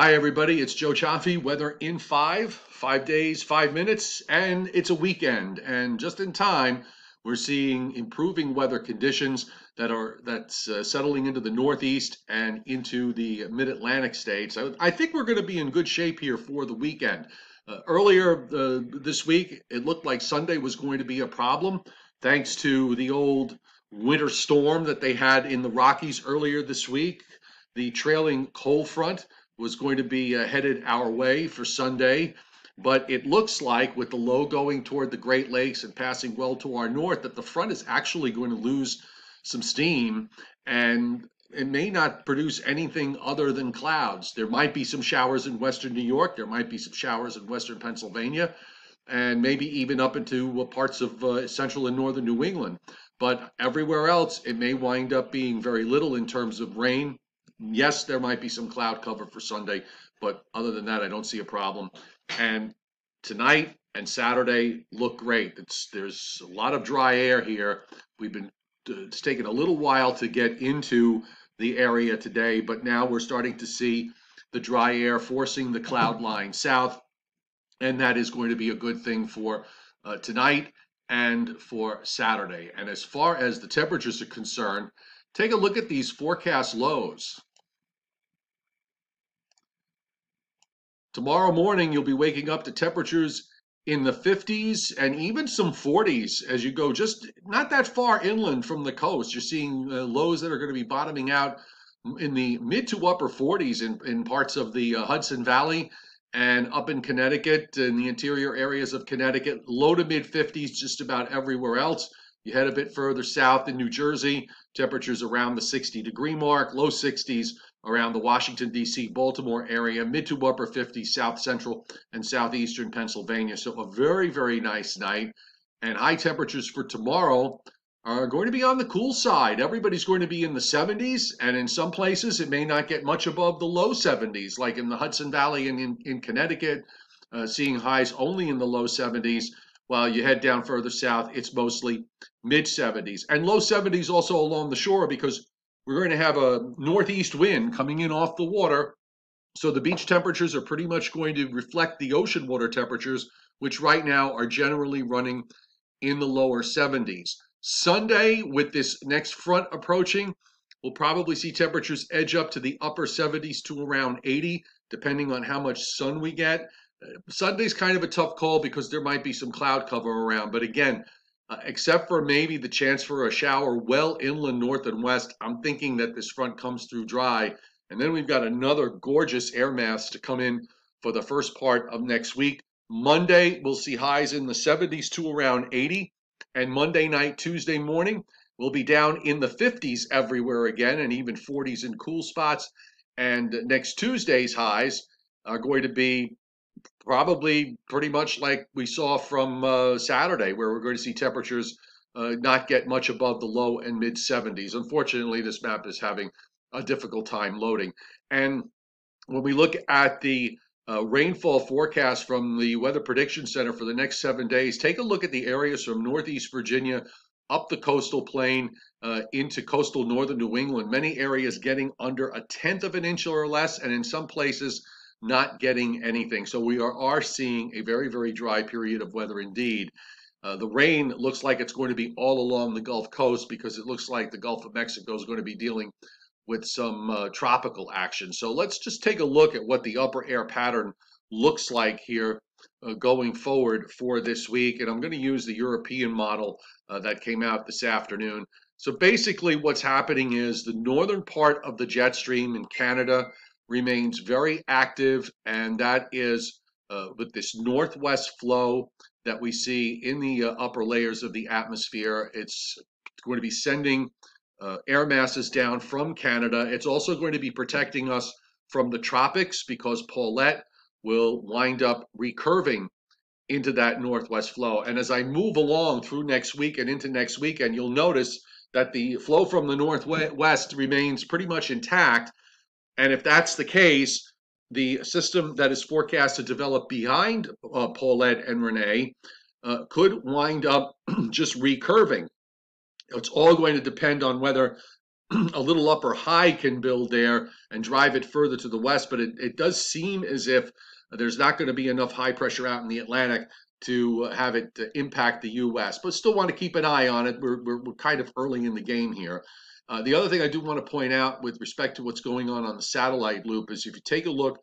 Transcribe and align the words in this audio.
Hi, 0.00 0.14
everybody. 0.14 0.60
It's 0.60 0.74
Joe 0.74 0.92
Cioffi. 0.92 1.42
Weather 1.42 1.70
in 1.80 1.98
five, 1.98 2.54
five 2.54 3.04
days, 3.04 3.42
five 3.42 3.72
minutes, 3.74 4.22
and 4.28 4.70
it's 4.72 4.90
a 4.90 4.94
weekend. 4.94 5.58
And 5.58 5.98
just 5.98 6.20
in 6.20 6.32
time, 6.32 6.84
we're 7.24 7.34
seeing 7.34 7.96
improving 7.96 8.54
weather 8.54 8.78
conditions 8.78 9.50
that 9.76 9.90
are 9.90 10.20
that's 10.24 10.68
uh, 10.68 10.84
settling 10.84 11.26
into 11.26 11.40
the 11.40 11.50
Northeast 11.50 12.18
and 12.28 12.62
into 12.66 13.12
the 13.12 13.48
Mid-Atlantic 13.50 14.14
states. 14.14 14.56
I, 14.56 14.70
I 14.78 14.92
think 14.92 15.14
we're 15.14 15.24
going 15.24 15.40
to 15.40 15.42
be 15.42 15.58
in 15.58 15.70
good 15.70 15.88
shape 15.88 16.20
here 16.20 16.36
for 16.36 16.64
the 16.64 16.74
weekend. 16.74 17.26
Uh, 17.66 17.80
earlier 17.88 18.46
uh, 18.54 18.78
this 19.02 19.26
week, 19.26 19.64
it 19.68 19.84
looked 19.84 20.06
like 20.06 20.20
Sunday 20.20 20.58
was 20.58 20.76
going 20.76 20.98
to 21.00 21.04
be 21.04 21.18
a 21.18 21.26
problem, 21.26 21.80
thanks 22.22 22.54
to 22.54 22.94
the 22.94 23.10
old 23.10 23.58
winter 23.90 24.28
storm 24.28 24.84
that 24.84 25.00
they 25.00 25.14
had 25.14 25.44
in 25.44 25.62
the 25.62 25.70
Rockies 25.70 26.24
earlier 26.24 26.62
this 26.62 26.88
week. 26.88 27.24
The 27.74 27.90
trailing 27.90 28.46
cold 28.46 28.88
front 28.88 29.26
was 29.58 29.74
going 29.74 29.96
to 29.96 30.04
be 30.04 30.36
uh, 30.36 30.46
headed 30.46 30.82
our 30.86 31.10
way 31.10 31.46
for 31.48 31.64
Sunday. 31.64 32.34
But 32.78 33.10
it 33.10 33.26
looks 33.26 33.60
like 33.60 33.96
with 33.96 34.10
the 34.10 34.16
low 34.16 34.46
going 34.46 34.84
toward 34.84 35.10
the 35.10 35.16
Great 35.16 35.50
Lakes 35.50 35.82
and 35.82 35.94
passing 35.94 36.36
well 36.36 36.54
to 36.56 36.76
our 36.76 36.88
north, 36.88 37.22
that 37.22 37.34
the 37.34 37.42
front 37.42 37.72
is 37.72 37.84
actually 37.88 38.30
going 38.30 38.50
to 38.50 38.56
lose 38.56 39.02
some 39.42 39.62
steam 39.62 40.30
and 40.66 41.28
it 41.50 41.66
may 41.66 41.88
not 41.88 42.26
produce 42.26 42.60
anything 42.64 43.16
other 43.22 43.52
than 43.52 43.72
clouds. 43.72 44.34
There 44.34 44.46
might 44.46 44.74
be 44.74 44.84
some 44.84 45.00
showers 45.00 45.46
in 45.46 45.58
western 45.58 45.94
New 45.94 46.02
York, 46.02 46.36
there 46.36 46.46
might 46.46 46.68
be 46.68 46.78
some 46.78 46.92
showers 46.92 47.36
in 47.36 47.46
western 47.46 47.78
Pennsylvania, 47.78 48.54
and 49.08 49.40
maybe 49.40 49.80
even 49.80 49.98
up 49.98 50.14
into 50.16 50.60
uh, 50.60 50.66
parts 50.66 51.00
of 51.00 51.24
uh, 51.24 51.48
central 51.48 51.86
and 51.86 51.96
northern 51.96 52.26
New 52.26 52.44
England. 52.44 52.78
But 53.18 53.50
everywhere 53.58 54.08
else, 54.08 54.42
it 54.44 54.58
may 54.58 54.74
wind 54.74 55.12
up 55.14 55.32
being 55.32 55.62
very 55.62 55.84
little 55.84 56.16
in 56.16 56.26
terms 56.26 56.60
of 56.60 56.76
rain 56.76 57.18
Yes, 57.60 58.04
there 58.04 58.20
might 58.20 58.40
be 58.40 58.48
some 58.48 58.68
cloud 58.68 59.02
cover 59.02 59.26
for 59.26 59.40
Sunday, 59.40 59.82
but 60.20 60.44
other 60.54 60.70
than 60.70 60.84
that, 60.86 61.02
I 61.02 61.08
don't 61.08 61.26
see 61.26 61.40
a 61.40 61.44
problem. 61.44 61.90
And 62.38 62.72
tonight 63.22 63.76
and 63.94 64.08
Saturday 64.08 64.86
look 64.92 65.18
great. 65.18 65.54
It's 65.58 65.88
there's 65.92 66.40
a 66.42 66.46
lot 66.46 66.72
of 66.72 66.84
dry 66.84 67.16
air 67.16 67.40
here. 67.40 67.82
We've 68.18 68.32
been 68.32 68.50
it's 68.86 69.20
taken 69.20 69.44
a 69.44 69.50
little 69.50 69.76
while 69.76 70.14
to 70.14 70.28
get 70.28 70.62
into 70.62 71.22
the 71.58 71.76
area 71.78 72.16
today, 72.16 72.60
but 72.60 72.84
now 72.84 73.04
we're 73.04 73.20
starting 73.20 73.56
to 73.58 73.66
see 73.66 74.12
the 74.52 74.60
dry 74.60 74.96
air 74.96 75.18
forcing 75.18 75.72
the 75.72 75.80
cloud 75.80 76.22
line 76.22 76.52
south, 76.52 77.00
and 77.80 78.00
that 78.00 78.16
is 78.16 78.30
going 78.30 78.50
to 78.50 78.56
be 78.56 78.70
a 78.70 78.74
good 78.74 79.02
thing 79.02 79.26
for 79.26 79.66
uh, 80.04 80.16
tonight 80.16 80.72
and 81.08 81.58
for 81.60 82.00
Saturday. 82.04 82.70
And 82.76 82.88
as 82.88 83.02
far 83.02 83.36
as 83.36 83.58
the 83.58 83.66
temperatures 83.66 84.22
are 84.22 84.26
concerned, 84.26 84.90
take 85.34 85.52
a 85.52 85.56
look 85.56 85.76
at 85.76 85.88
these 85.88 86.10
forecast 86.10 86.74
lows. 86.74 87.38
Tomorrow 91.18 91.50
morning, 91.50 91.92
you'll 91.92 92.04
be 92.04 92.12
waking 92.12 92.48
up 92.48 92.62
to 92.62 92.70
temperatures 92.70 93.48
in 93.86 94.04
the 94.04 94.12
50s 94.12 94.96
and 94.96 95.16
even 95.16 95.48
some 95.48 95.72
40s 95.72 96.44
as 96.48 96.64
you 96.64 96.70
go 96.70 96.92
just 96.92 97.26
not 97.44 97.70
that 97.70 97.88
far 97.88 98.22
inland 98.22 98.64
from 98.64 98.84
the 98.84 98.92
coast. 98.92 99.34
You're 99.34 99.40
seeing 99.40 99.88
uh, 99.90 100.04
lows 100.04 100.40
that 100.40 100.52
are 100.52 100.58
going 100.58 100.72
to 100.72 100.80
be 100.80 100.84
bottoming 100.84 101.32
out 101.32 101.56
in 102.20 102.34
the 102.34 102.58
mid 102.58 102.86
to 102.86 103.08
upper 103.08 103.28
40s 103.28 103.82
in, 103.82 103.98
in 104.06 104.22
parts 104.22 104.54
of 104.54 104.72
the 104.72 104.94
uh, 104.94 105.06
Hudson 105.06 105.42
Valley 105.42 105.90
and 106.34 106.72
up 106.72 106.88
in 106.88 107.02
Connecticut, 107.02 107.76
in 107.78 107.96
the 107.96 108.06
interior 108.06 108.54
areas 108.54 108.92
of 108.92 109.04
Connecticut, 109.04 109.62
low 109.66 109.96
to 109.96 110.04
mid 110.04 110.24
50s 110.24 110.70
just 110.70 111.00
about 111.00 111.32
everywhere 111.32 111.78
else. 111.78 112.08
You 112.48 112.54
head 112.54 112.66
a 112.66 112.72
bit 112.72 112.94
further 112.94 113.22
south 113.22 113.68
in 113.68 113.76
New 113.76 113.90
Jersey, 113.90 114.48
temperatures 114.72 115.22
around 115.22 115.54
the 115.54 115.60
60 115.60 116.00
degree 116.00 116.34
mark, 116.34 116.72
low 116.72 116.88
60s 116.88 117.48
around 117.84 118.14
the 118.14 118.20
Washington, 118.20 118.70
D.C., 118.70 119.08
Baltimore 119.08 119.66
area, 119.68 120.02
mid 120.02 120.24
to 120.28 120.46
upper 120.46 120.66
50s, 120.66 121.08
south 121.08 121.38
central 121.38 121.86
and 122.14 122.24
southeastern 122.24 122.90
Pennsylvania. 122.90 123.54
So 123.54 123.78
a 123.82 123.92
very, 123.92 124.30
very 124.30 124.60
nice 124.60 124.96
night. 124.96 125.30
And 125.82 125.98
high 125.98 126.16
temperatures 126.16 126.70
for 126.70 126.84
tomorrow 126.84 127.60
are 128.06 128.26
going 128.26 128.46
to 128.46 128.52
be 128.52 128.62
on 128.62 128.78
the 128.78 128.86
cool 128.86 129.12
side. 129.12 129.60
Everybody's 129.60 130.06
going 130.06 130.22
to 130.22 130.26
be 130.26 130.42
in 130.42 130.54
the 130.54 130.60
70s, 130.60 131.34
and 131.42 131.54
in 131.54 131.68
some 131.68 131.90
places 131.90 132.40
it 132.40 132.48
may 132.48 132.64
not 132.64 132.88
get 132.88 133.04
much 133.04 133.26
above 133.26 133.58
the 133.58 133.66
low 133.66 133.90
70s, 133.90 134.58
like 134.58 134.78
in 134.78 134.88
the 134.88 134.96
Hudson 134.96 135.30
Valley 135.30 135.68
and 135.68 135.78
in, 135.78 135.98
in 136.06 136.22
Connecticut, 136.22 136.86
uh, 137.30 137.46
seeing 137.46 137.74
highs 137.74 138.12
only 138.12 138.48
in 138.48 138.56
the 138.56 138.66
low 138.66 138.84
70s. 138.84 139.48
While 139.88 140.10
you 140.10 140.22
head 140.22 140.42
down 140.42 140.64
further 140.64 140.90
south, 140.90 141.30
it's 141.34 141.54
mostly 141.54 142.04
mid 142.44 142.66
70s 142.66 143.22
and 143.30 143.46
low 143.46 143.58
70s 143.58 144.10
also 144.10 144.36
along 144.36 144.68
the 144.68 144.76
shore 144.76 145.06
because 145.06 145.50
we're 145.86 145.98
going 145.98 146.10
to 146.10 146.24
have 146.24 146.36
a 146.36 146.74
northeast 146.76 147.34
wind 147.34 147.74
coming 147.74 148.00
in 148.00 148.12
off 148.12 148.36
the 148.36 148.44
water. 148.44 148.94
So 149.56 149.70
the 149.70 149.80
beach 149.80 150.04
temperatures 150.04 150.54
are 150.54 150.60
pretty 150.60 150.86
much 150.86 151.10
going 151.10 151.34
to 151.36 151.48
reflect 151.48 151.98
the 151.98 152.12
ocean 152.12 152.46
water 152.46 152.68
temperatures, 152.68 153.30
which 153.60 153.80
right 153.80 154.04
now 154.04 154.34
are 154.34 154.46
generally 154.46 155.02
running 155.02 155.44
in 156.02 156.18
the 156.18 156.28
lower 156.28 156.62
70s. 156.62 157.30
Sunday, 157.62 158.42
with 158.42 158.74
this 158.74 159.02
next 159.04 159.36
front 159.36 159.68
approaching, 159.72 160.34
we'll 160.82 160.92
probably 160.92 161.34
see 161.34 161.50
temperatures 161.50 162.06
edge 162.12 162.34
up 162.34 162.50
to 162.50 162.60
the 162.60 162.76
upper 162.82 163.06
70s 163.06 163.62
to 163.64 163.82
around 163.82 164.20
80, 164.24 164.62
depending 164.90 165.32
on 165.32 165.42
how 165.42 165.58
much 165.58 165.82
sun 165.82 166.20
we 166.20 166.32
get. 166.32 166.68
Sunday's 167.28 167.74
kind 167.74 167.96
of 167.96 168.02
a 168.02 168.08
tough 168.08 168.36
call 168.36 168.58
because 168.58 168.90
there 168.90 169.00
might 169.00 169.22
be 169.22 169.32
some 169.32 169.52
cloud 169.52 169.86
cover 169.86 170.10
around. 170.10 170.50
But 170.50 170.62
again, 170.62 171.04
uh, 171.50 171.58
except 171.64 172.08
for 172.08 172.22
maybe 172.22 172.56
the 172.56 172.68
chance 172.68 173.02
for 173.02 173.26
a 173.26 173.30
shower 173.30 173.76
well 173.76 174.18
inland 174.20 174.58
north 174.58 174.86
and 174.86 175.02
west, 175.02 175.34
I'm 175.40 175.62
thinking 175.62 175.96
that 175.98 176.14
this 176.14 176.30
front 176.30 176.58
comes 176.58 176.86
through 176.86 177.06
dry. 177.06 177.54
And 177.90 178.00
then 178.00 178.12
we've 178.12 178.26
got 178.26 178.46
another 178.46 178.90
gorgeous 178.90 179.52
air 179.54 179.72
mass 179.72 180.10
to 180.10 180.18
come 180.18 180.40
in 180.40 180.66
for 181.02 181.12
the 181.12 181.22
first 181.22 181.54
part 181.56 181.88
of 181.90 182.02
next 182.02 182.36
week. 182.36 182.60
Monday, 182.90 183.60
we'll 183.60 183.74
see 183.74 183.96
highs 183.96 184.32
in 184.32 184.46
the 184.46 184.52
70s 184.52 185.08
to 185.10 185.30
around 185.30 185.68
80. 185.72 186.12
And 186.54 186.70
Monday 186.70 187.08
night, 187.08 187.38
Tuesday 187.38 187.78
morning, 187.78 188.24
we'll 188.58 188.70
be 188.70 188.82
down 188.82 189.22
in 189.24 189.40
the 189.40 189.48
50s 189.48 190.06
everywhere 190.10 190.66
again 190.66 190.98
and 191.00 191.12
even 191.12 191.36
40s 191.36 191.84
in 191.84 191.96
cool 191.96 192.22
spots. 192.22 192.70
And 193.16 193.54
next 193.64 193.94
Tuesday's 193.94 194.54
highs 194.54 195.06
are 195.44 195.58
going 195.58 195.82
to 195.82 195.88
be 195.88 196.36
probably 197.04 197.76
pretty 197.88 198.08
much 198.08 198.40
like 198.40 198.68
we 198.74 198.86
saw 198.86 199.18
from 199.18 199.64
uh, 199.64 199.98
Saturday, 199.98 200.52
where 200.52 200.70
we're 200.70 200.80
going 200.80 200.96
to 200.96 201.02
see 201.02 201.14
temperatures 201.14 201.76
uh, 202.14 202.34
not 202.40 202.68
get 202.68 202.88
much 202.88 203.08
above 203.08 203.40
the 203.40 203.46
low 203.46 203.78
and 203.78 203.98
mid 203.98 204.16
70s. 204.16 204.74
Unfortunately, 204.74 205.40
this 205.40 205.62
map 205.62 205.86
is 205.86 206.00
having 206.00 206.30
a 206.72 206.82
difficult 206.82 207.26
time 207.26 207.58
loading. 207.58 207.92
And 208.30 208.64
when 209.26 209.42
we 209.42 209.52
look 209.52 209.74
at 209.88 210.20
the 210.20 210.58
uh, 210.88 211.04
rainfall 211.04 211.60
forecast 211.60 212.26
from 212.26 212.58
the 212.58 212.76
Weather 212.76 213.00
Prediction 213.00 213.46
Center 213.46 213.72
for 213.72 213.84
the 213.84 213.94
next 213.94 214.20
seven 214.20 214.48
days, 214.48 214.78
take 214.78 214.98
a 214.98 215.02
look 215.02 215.22
at 215.22 215.30
the 215.30 215.46
areas 215.46 215.84
from 215.84 216.02
Northeast 216.02 216.50
Virginia 216.50 217.04
up 217.50 217.68
the 217.68 217.76
coastal 217.76 218.22
plain 218.22 218.70
uh, 219.02 219.22
into 219.32 219.62
coastal 219.62 220.04
northern 220.04 220.38
New 220.38 220.56
England. 220.56 220.90
Many 220.90 221.18
areas 221.18 221.58
getting 221.58 221.92
under 221.98 222.28
a 222.28 222.42
tenth 222.42 222.84
of 222.84 222.94
an 222.94 223.04
inch 223.04 223.26
or 223.26 223.46
less, 223.46 223.78
and 223.78 223.92
in 223.92 224.04
some 224.04 224.26
places, 224.26 224.86
not 225.22 225.60
getting 225.60 226.02
anything. 226.02 226.46
So 226.46 226.60
we 226.60 226.80
are, 226.80 226.96
are 226.96 227.22
seeing 227.22 227.72
a 227.74 227.80
very, 227.80 228.08
very 228.08 228.32
dry 228.32 228.62
period 228.62 229.02
of 229.02 229.14
weather 229.14 229.40
indeed. 229.40 229.90
Uh, 230.44 230.56
the 230.56 230.68
rain 230.68 231.08
looks 231.16 231.42
like 231.42 231.60
it's 231.60 231.72
going 231.72 231.88
to 231.88 231.96
be 231.96 232.14
all 232.16 232.40
along 232.40 232.74
the 232.74 232.80
Gulf 232.80 233.10
Coast 233.10 233.48
because 233.48 233.78
it 233.78 233.86
looks 233.86 234.08
like 234.08 234.30
the 234.30 234.38
Gulf 234.38 234.64
of 234.64 234.74
Mexico 234.74 235.14
is 235.14 235.24
going 235.24 235.38
to 235.38 235.44
be 235.44 235.56
dealing 235.56 235.90
with 236.46 236.64
some 236.64 237.10
uh, 237.10 237.28
tropical 237.30 237.90
action. 237.92 238.32
So 238.32 238.52
let's 238.52 238.78
just 238.78 239.02
take 239.02 239.20
a 239.20 239.24
look 239.24 239.54
at 239.54 239.64
what 239.64 239.82
the 239.82 239.98
upper 239.98 240.26
air 240.26 240.46
pattern 240.46 240.92
looks 241.30 241.70
like 241.70 242.00
here 242.00 242.40
uh, 242.82 242.94
going 242.94 243.34
forward 243.34 243.90
for 243.98 244.20
this 244.20 244.48
week. 244.48 244.80
And 244.80 244.88
I'm 244.88 245.00
going 245.00 245.12
to 245.12 245.18
use 245.18 245.44
the 245.44 245.56
European 245.56 246.10
model 246.10 246.58
uh, 246.88 247.00
that 247.00 247.20
came 247.20 247.42
out 247.42 247.66
this 247.66 247.82
afternoon. 247.82 248.44
So 248.76 248.92
basically, 248.92 249.56
what's 249.56 249.82
happening 249.82 250.34
is 250.34 250.62
the 250.62 250.74
northern 250.74 251.22
part 251.24 251.64
of 251.64 251.76
the 251.76 251.86
jet 251.86 252.14
stream 252.14 252.54
in 252.54 252.64
Canada 252.66 253.24
remains 253.68 254.20
very 254.20 254.62
active, 254.68 255.30
and 255.44 255.78
that 255.80 256.08
is 256.12 256.60
uh, 256.90 257.08
with 257.16 257.32
this 257.32 257.54
northwest 257.54 258.32
flow 258.40 258.90
that 259.24 259.40
we 259.40 259.52
see 259.52 260.00
in 260.02 260.20
the 260.20 260.44
uh, 260.44 260.50
upper 260.52 260.84
layers 260.84 261.22
of 261.22 261.32
the 261.32 261.48
atmosphere. 261.48 262.30
It's 262.34 262.78
going 263.24 263.36
to 263.36 263.42
be 263.42 263.50
sending 263.50 264.08
uh, 264.60 264.78
air 264.88 265.06
masses 265.06 265.50
down 265.50 265.80
from 265.80 266.14
Canada. 266.14 266.66
It's 266.72 266.86
also 266.86 267.18
going 267.18 267.32
to 267.32 267.38
be 267.38 267.50
protecting 267.50 268.10
us 268.10 268.32
from 268.68 268.90
the 268.90 268.98
tropics 268.98 269.64
because 269.64 270.02
Paulette 270.02 270.64
will 271.02 271.42
wind 271.42 271.82
up 271.82 272.08
recurving 272.18 272.86
into 273.48 273.72
that 273.72 274.00
northwest 274.00 274.50
flow. 274.50 274.82
And 274.82 274.98
as 274.98 275.10
I 275.10 275.22
move 275.22 275.56
along 275.56 276.02
through 276.02 276.24
next 276.24 276.54
week 276.54 276.78
and 276.78 276.90
into 276.90 277.08
next 277.08 277.38
weekend, 277.38 277.74
you'll 277.74 277.90
notice 277.90 278.40
that 278.74 278.92
the 278.92 279.16
flow 279.16 279.44
from 279.44 279.66
the 279.66 279.76
northwest 279.76 280.74
remains 280.74 281.24
pretty 281.24 281.46
much 281.46 281.70
intact 281.70 282.32
and 282.98 283.12
if 283.12 283.22
that's 283.22 283.54
the 283.54 283.64
case, 283.64 284.32
the 284.70 285.02
system 285.02 285.54
that 285.54 285.72
is 285.72 285.82
forecast 285.82 286.36
to 286.36 286.42
develop 286.42 286.88
behind 286.88 287.48
uh, 287.72 287.88
Paulette 287.88 288.46
and 288.46 288.62
Renee 288.62 289.14
uh, 289.64 289.84
could 289.88 290.22
wind 290.24 290.66
up 290.66 290.94
just 291.30 291.58
recurving. 291.58 292.26
It's 293.10 293.30
all 293.30 293.54
going 293.54 293.74
to 293.74 293.80
depend 293.80 294.22
on 294.22 294.40
whether 294.40 294.76
a 295.30 295.60
little 295.60 295.88
upper 295.88 296.12
high 296.12 296.52
can 296.52 296.80
build 296.80 297.10
there 297.10 297.48
and 297.70 297.82
drive 297.82 298.16
it 298.16 298.26
further 298.26 298.56
to 298.58 298.68
the 298.68 298.78
west. 298.78 299.08
But 299.08 299.20
it, 299.20 299.30
it 299.38 299.56
does 299.56 299.82
seem 299.82 300.24
as 300.24 300.48
if 300.48 300.70
there's 301.12 301.38
not 301.38 301.56
going 301.56 301.68
to 301.68 301.74
be 301.74 301.88
enough 301.88 302.12
high 302.12 302.32
pressure 302.32 302.66
out 302.66 302.82
in 302.82 302.88
the 302.88 302.98
Atlantic 302.98 303.48
to 303.82 304.24
have 304.24 304.54
it 304.54 304.78
impact 304.94 305.42
the 305.42 305.50
U.S. 305.50 305.98
But 306.02 306.14
still 306.14 306.34
want 306.34 306.48
to 306.48 306.56
keep 306.56 306.76
an 306.76 306.84
eye 306.84 307.08
on 307.08 307.26
it. 307.26 307.40
We're, 307.40 307.62
we're, 307.62 307.82
we're 307.82 307.94
kind 307.94 308.20
of 308.20 308.32
early 308.36 308.64
in 308.64 308.74
the 308.74 308.80
game 308.80 309.12
here. 309.12 309.44
Uh, 309.88 310.02
the 310.02 310.14
other 310.14 310.28
thing 310.28 310.42
I 310.42 310.48
do 310.48 310.60
want 310.60 310.84
to 310.84 310.90
point 310.90 311.12
out 311.12 311.42
with 311.42 311.60
respect 311.60 311.96
to 311.96 312.02
what's 312.02 312.20
going 312.20 312.50
on 312.50 312.64
on 312.64 312.76
the 312.76 312.82
satellite 312.82 313.46
loop 313.46 313.70
is 313.70 313.86
if 313.86 313.94
you 313.94 314.02
take 314.04 314.26
a 314.26 314.30
look 314.30 314.60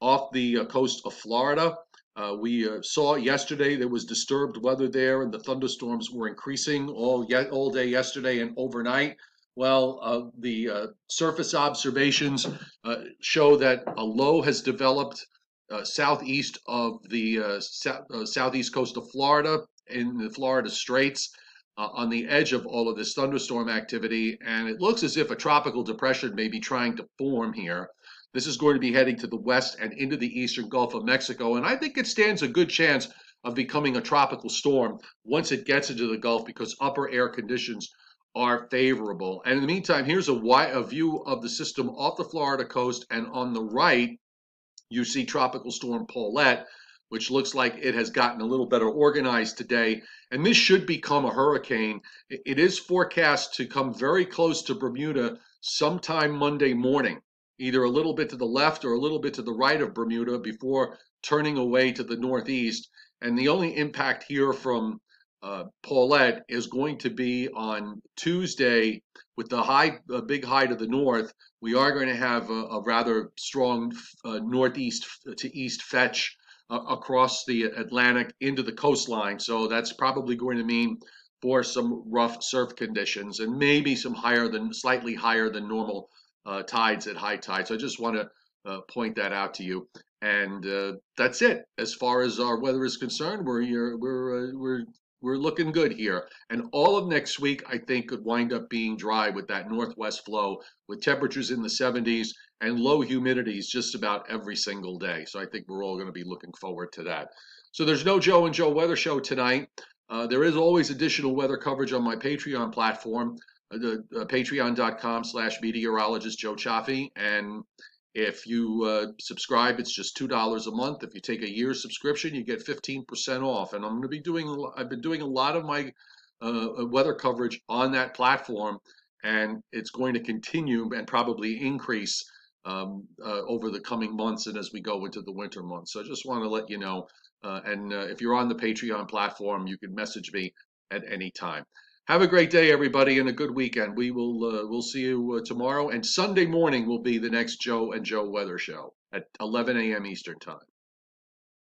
off 0.00 0.32
the 0.32 0.58
uh, 0.58 0.64
coast 0.66 1.02
of 1.06 1.14
Florida, 1.14 1.76
uh, 2.16 2.36
we 2.38 2.68
uh, 2.68 2.82
saw 2.82 3.14
yesterday 3.14 3.76
there 3.76 3.88
was 3.88 4.04
disturbed 4.04 4.62
weather 4.62 4.88
there, 4.88 5.22
and 5.22 5.32
the 5.32 5.38
thunderstorms 5.38 6.10
were 6.10 6.28
increasing 6.28 6.88
all 6.88 7.26
all 7.50 7.70
day 7.70 7.86
yesterday 7.86 8.40
and 8.40 8.52
overnight. 8.56 9.16
Well, 9.54 9.98
uh, 10.02 10.30
the 10.38 10.68
uh, 10.68 10.86
surface 11.08 11.54
observations 11.54 12.46
show 13.20 13.56
that 13.56 13.84
a 13.96 14.04
low 14.04 14.42
has 14.42 14.60
developed 14.60 15.26
Uh, 15.68 15.82
southeast 15.82 16.58
of 16.68 17.00
the 17.10 17.40
uh, 17.40 17.60
uh, 18.14 18.24
southeast 18.24 18.72
coast 18.72 18.96
of 18.96 19.10
Florida 19.10 19.58
in 19.88 20.16
the 20.16 20.30
Florida 20.30 20.70
Straits 20.70 21.34
uh, 21.76 21.88
on 21.92 22.08
the 22.08 22.24
edge 22.28 22.52
of 22.52 22.64
all 22.66 22.88
of 22.88 22.96
this 22.96 23.14
thunderstorm 23.14 23.68
activity, 23.68 24.38
and 24.46 24.68
it 24.68 24.80
looks 24.80 25.02
as 25.02 25.16
if 25.16 25.32
a 25.32 25.34
tropical 25.34 25.82
depression 25.82 26.36
may 26.36 26.46
be 26.46 26.60
trying 26.60 26.96
to 26.96 27.08
form 27.18 27.52
here. 27.52 27.88
This 28.32 28.46
is 28.46 28.56
going 28.56 28.74
to 28.74 28.80
be 28.80 28.92
heading 28.92 29.18
to 29.18 29.26
the 29.26 29.40
west 29.40 29.76
and 29.80 29.92
into 29.94 30.16
the 30.16 30.40
eastern 30.40 30.68
Gulf 30.68 30.94
of 30.94 31.04
Mexico, 31.04 31.56
and 31.56 31.66
I 31.66 31.74
think 31.74 31.98
it 31.98 32.06
stands 32.06 32.42
a 32.42 32.48
good 32.48 32.68
chance 32.68 33.08
of 33.42 33.56
becoming 33.56 33.96
a 33.96 34.00
tropical 34.00 34.48
storm 34.48 34.98
once 35.24 35.50
it 35.50 35.66
gets 35.66 35.90
into 35.90 36.06
the 36.06 36.16
Gulf 36.16 36.46
because 36.46 36.76
upper 36.80 37.10
air 37.10 37.28
conditions 37.28 37.90
are 38.36 38.68
favorable. 38.70 39.42
And 39.44 39.54
in 39.54 39.60
the 39.62 39.66
meantime, 39.66 40.04
here's 40.04 40.28
a, 40.28 40.34
a 40.34 40.82
view 40.84 41.24
of 41.26 41.42
the 41.42 41.48
system 41.48 41.88
off 41.88 42.18
the 42.18 42.24
Florida 42.24 42.64
coast, 42.64 43.04
and 43.10 43.26
on 43.32 43.52
the 43.52 43.64
right, 43.64 44.10
you 44.88 45.04
see 45.04 45.24
Tropical 45.24 45.70
Storm 45.70 46.06
Paulette, 46.06 46.66
which 47.08 47.30
looks 47.30 47.54
like 47.54 47.76
it 47.80 47.94
has 47.94 48.10
gotten 48.10 48.40
a 48.40 48.46
little 48.46 48.66
better 48.66 48.88
organized 48.88 49.58
today. 49.58 50.02
And 50.30 50.44
this 50.44 50.56
should 50.56 50.86
become 50.86 51.24
a 51.24 51.32
hurricane. 51.32 52.00
It 52.28 52.58
is 52.58 52.78
forecast 52.78 53.54
to 53.54 53.66
come 53.66 53.94
very 53.94 54.24
close 54.24 54.62
to 54.62 54.74
Bermuda 54.74 55.38
sometime 55.60 56.32
Monday 56.32 56.74
morning, 56.74 57.20
either 57.58 57.84
a 57.84 57.90
little 57.90 58.14
bit 58.14 58.28
to 58.30 58.36
the 58.36 58.44
left 58.44 58.84
or 58.84 58.92
a 58.92 59.00
little 59.00 59.20
bit 59.20 59.34
to 59.34 59.42
the 59.42 59.54
right 59.54 59.80
of 59.80 59.94
Bermuda 59.94 60.38
before 60.38 60.98
turning 61.22 61.56
away 61.56 61.92
to 61.92 62.04
the 62.04 62.16
northeast. 62.16 62.88
And 63.22 63.38
the 63.38 63.48
only 63.48 63.76
impact 63.76 64.24
here 64.28 64.52
from 64.52 65.00
uh, 65.42 65.64
Paulette 65.82 66.44
is 66.48 66.66
going 66.66 66.98
to 66.98 67.10
be 67.10 67.48
on 67.48 68.02
Tuesday 68.16 69.02
with 69.36 69.48
the 69.48 69.62
high, 69.62 69.98
a 70.10 70.22
big 70.22 70.44
high 70.44 70.66
to 70.66 70.74
the 70.74 70.88
north. 70.88 71.32
We 71.60 71.74
are 71.74 71.92
going 71.92 72.08
to 72.08 72.16
have 72.16 72.50
a, 72.50 72.64
a 72.64 72.82
rather 72.82 73.30
strong 73.38 73.92
uh, 74.24 74.40
northeast 74.42 75.06
to 75.36 75.56
east 75.56 75.82
fetch 75.82 76.36
uh, 76.70 76.80
across 76.88 77.44
the 77.44 77.64
Atlantic 77.64 78.34
into 78.40 78.62
the 78.62 78.72
coastline. 78.72 79.38
So 79.38 79.68
that's 79.68 79.92
probably 79.92 80.36
going 80.36 80.58
to 80.58 80.64
mean 80.64 80.98
for 81.42 81.62
some 81.62 82.02
rough 82.10 82.42
surf 82.42 82.74
conditions 82.76 83.40
and 83.40 83.58
maybe 83.58 83.94
some 83.94 84.14
higher 84.14 84.48
than 84.48 84.72
slightly 84.72 85.14
higher 85.14 85.50
than 85.50 85.68
normal 85.68 86.08
uh, 86.46 86.62
tides 86.62 87.06
at 87.06 87.16
high 87.16 87.36
tide. 87.36 87.68
So 87.68 87.74
I 87.74 87.78
just 87.78 88.00
want 88.00 88.16
to 88.16 88.28
uh, 88.70 88.80
point 88.90 89.16
that 89.16 89.32
out 89.32 89.54
to 89.54 89.64
you. 89.64 89.88
And 90.22 90.66
uh, 90.66 90.92
that's 91.16 91.42
it 91.42 91.64
as 91.78 91.94
far 91.94 92.22
as 92.22 92.40
our 92.40 92.58
weather 92.58 92.84
is 92.84 92.96
concerned. 92.96 93.46
We're 93.46 93.96
we're 93.96 94.48
uh, 94.48 94.52
we're 94.54 94.84
we're 95.20 95.36
looking 95.36 95.72
good 95.72 95.92
here. 95.92 96.28
And 96.50 96.64
all 96.72 96.96
of 96.96 97.08
next 97.08 97.40
week, 97.40 97.62
I 97.68 97.78
think, 97.78 98.08
could 98.08 98.24
wind 98.24 98.52
up 98.52 98.68
being 98.68 98.96
dry 98.96 99.30
with 99.30 99.48
that 99.48 99.70
northwest 99.70 100.24
flow, 100.24 100.60
with 100.88 101.02
temperatures 101.02 101.50
in 101.50 101.62
the 101.62 101.68
70s 101.68 102.28
and 102.60 102.80
low 102.80 103.04
humidities 103.04 103.66
just 103.66 103.94
about 103.94 104.28
every 104.30 104.56
single 104.56 104.98
day. 104.98 105.24
So 105.26 105.40
I 105.40 105.46
think 105.46 105.66
we're 105.68 105.84
all 105.84 105.96
going 105.96 106.06
to 106.06 106.12
be 106.12 106.24
looking 106.24 106.52
forward 106.60 106.92
to 106.92 107.02
that. 107.04 107.28
So 107.72 107.84
there's 107.84 108.04
no 108.04 108.18
Joe 108.18 108.46
and 108.46 108.54
Joe 108.54 108.70
weather 108.70 108.96
show 108.96 109.20
tonight. 109.20 109.68
Uh, 110.08 110.26
there 110.26 110.44
is 110.44 110.56
always 110.56 110.90
additional 110.90 111.34
weather 111.34 111.56
coverage 111.56 111.92
on 111.92 112.02
my 112.02 112.16
Patreon 112.16 112.72
platform, 112.72 113.36
uh, 113.74 113.78
the 113.78 114.04
uh, 114.16 114.24
patreon.com 114.24 115.24
slash 115.24 115.60
meteorologist 115.60 116.38
Joe 116.38 116.54
Cioffi. 116.54 117.10
And 117.16 117.64
if 118.16 118.46
you 118.46 118.82
uh, 118.84 119.06
subscribe, 119.20 119.78
it's 119.78 119.94
just 119.94 120.16
two 120.16 120.26
dollars 120.26 120.66
a 120.66 120.70
month. 120.70 121.04
If 121.04 121.14
you 121.14 121.20
take 121.20 121.42
a 121.42 121.54
year 121.54 121.74
subscription, 121.74 122.34
you 122.34 122.44
get 122.44 122.62
fifteen 122.62 123.04
percent 123.04 123.42
off. 123.42 123.74
And 123.74 123.84
I'm 123.84 123.90
going 123.90 124.02
to 124.02 124.08
be 124.08 124.20
doing. 124.20 124.48
I've 124.74 124.88
been 124.88 125.02
doing 125.02 125.20
a 125.20 125.26
lot 125.26 125.54
of 125.54 125.66
my 125.66 125.92
uh, 126.40 126.68
uh, 126.78 126.86
weather 126.86 127.14
coverage 127.14 127.60
on 127.68 127.92
that 127.92 128.14
platform, 128.14 128.78
and 129.22 129.62
it's 129.70 129.90
going 129.90 130.14
to 130.14 130.20
continue 130.20 130.88
and 130.94 131.06
probably 131.06 131.60
increase 131.60 132.24
um, 132.64 133.06
uh, 133.22 133.42
over 133.42 133.70
the 133.70 133.80
coming 133.80 134.16
months 134.16 134.46
and 134.46 134.56
as 134.56 134.70
we 134.72 134.80
go 134.80 135.04
into 135.04 135.20
the 135.20 135.32
winter 135.32 135.62
months. 135.62 135.92
So 135.92 136.00
I 136.00 136.04
just 136.04 136.24
want 136.24 136.42
to 136.42 136.48
let 136.48 136.70
you 136.70 136.78
know. 136.78 137.08
Uh, 137.44 137.60
and 137.66 137.92
uh, 137.92 138.06
if 138.08 138.22
you're 138.22 138.34
on 138.34 138.48
the 138.48 138.54
Patreon 138.54 139.10
platform, 139.10 139.66
you 139.66 139.76
can 139.76 139.94
message 139.94 140.32
me 140.32 140.54
at 140.90 141.04
any 141.06 141.30
time. 141.30 141.64
Have 142.08 142.22
a 142.22 142.28
great 142.28 142.50
day, 142.50 142.70
everybody, 142.70 143.18
and 143.18 143.28
a 143.28 143.32
good 143.32 143.50
weekend. 143.50 143.96
We 143.96 144.12
will 144.12 144.44
uh, 144.44 144.66
we'll 144.68 144.80
see 144.80 145.00
you 145.00 145.32
uh, 145.32 145.40
tomorrow, 145.44 145.88
and 145.88 146.06
Sunday 146.06 146.46
morning 146.46 146.86
will 146.86 147.00
be 147.02 147.18
the 147.18 147.30
next 147.30 147.60
Joe 147.60 147.90
and 147.90 148.04
Joe 148.04 148.30
Weather 148.30 148.58
Show 148.58 148.94
at 149.12 149.24
11 149.40 149.76
a.m. 149.76 150.06
Eastern 150.06 150.38
Time. 150.38 150.60